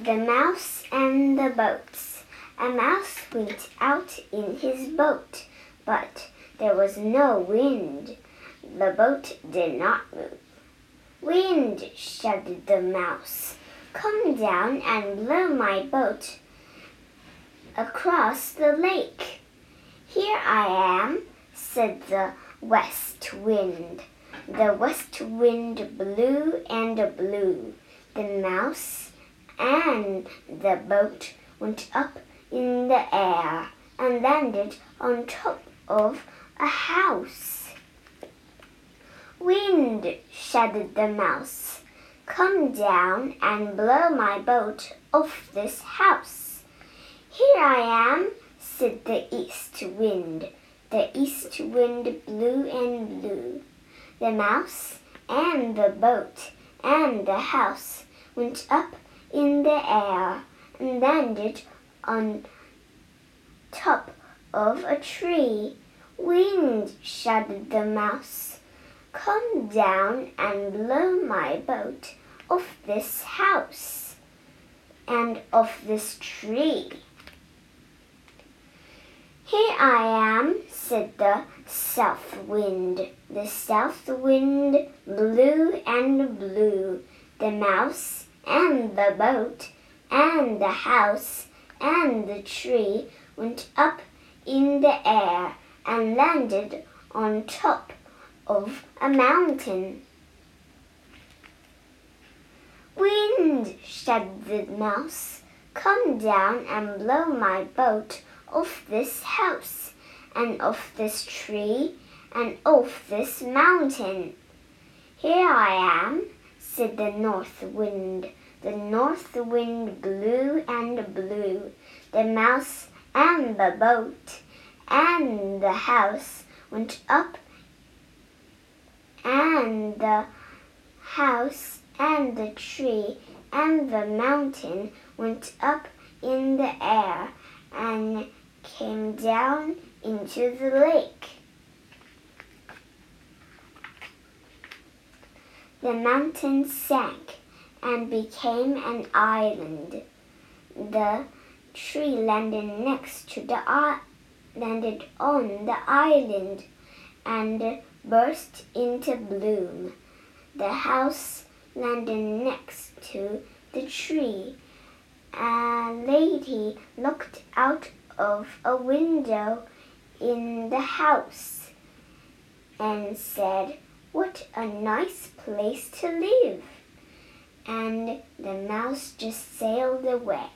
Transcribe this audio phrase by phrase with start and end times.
[0.00, 2.22] The Mouse and the Boats.
[2.56, 5.46] A mouse went out in his boat,
[5.84, 6.28] but
[6.58, 8.16] there was no wind.
[8.62, 10.38] The boat did not move.
[11.20, 13.56] Wind, shouted the mouse,
[13.92, 16.38] come down and blow my boat
[17.76, 19.40] across the lake.
[20.06, 21.22] Here I am,
[21.54, 24.02] said the west wind.
[24.46, 27.74] The west wind blew and blew.
[28.14, 29.10] The mouse
[29.58, 32.18] and the boat went up
[32.50, 36.24] in the air and landed on top of
[36.58, 37.70] a house.
[39.38, 41.82] Wind, shouted the mouse,
[42.26, 46.62] come down and blow my boat off this house.
[47.30, 50.48] Here I am, said the east wind.
[50.90, 53.62] The east wind blew and blew.
[54.18, 54.98] The mouse
[55.28, 56.50] and the boat
[56.82, 58.96] and the house went up
[59.32, 60.42] in the air
[60.78, 61.62] and landed
[62.04, 62.44] on
[63.70, 64.10] top
[64.52, 65.76] of a tree.
[66.16, 68.58] Wind, shouted the mouse,
[69.12, 72.14] come down and blow my boat
[72.50, 74.16] off this house
[75.06, 76.90] and off this tree.
[79.44, 83.08] Here I am, said the south wind.
[83.30, 87.02] The south wind blew and blew.
[87.38, 88.17] The mouse
[88.48, 89.70] and the boat
[90.10, 91.46] and the house
[91.80, 94.00] and the tree went up
[94.46, 95.54] in the air
[95.86, 97.92] and landed on top
[98.46, 100.02] of a mountain.
[102.96, 105.42] Wind, said the mouse,
[105.74, 109.92] come down and blow my boat off this house
[110.34, 111.94] and off this tree
[112.34, 114.34] and off this mountain.
[115.16, 116.24] Here I am,
[116.58, 118.30] said the north wind.
[118.60, 121.72] The north wind blew and blew.
[122.10, 124.40] The mouse and the boat
[124.88, 127.38] and the house went up
[129.24, 130.26] and the
[131.00, 133.18] house and the tree
[133.52, 135.88] and the mountain went up
[136.22, 137.28] in the air
[137.72, 138.26] and
[138.62, 141.28] came down into the lake.
[145.80, 147.37] The mountain sank
[147.82, 150.02] and became an island.
[150.74, 151.24] The
[151.74, 153.60] tree landed next to the
[154.56, 156.64] landed on the island
[157.24, 159.92] and burst into bloom.
[160.56, 161.44] The house
[161.74, 164.56] landed next to the tree.
[165.34, 169.68] A lady looked out of a window
[170.20, 171.70] in the house
[172.80, 173.78] and said,
[174.12, 176.62] What a nice place to live!
[177.68, 180.46] And the mouse just sailed away.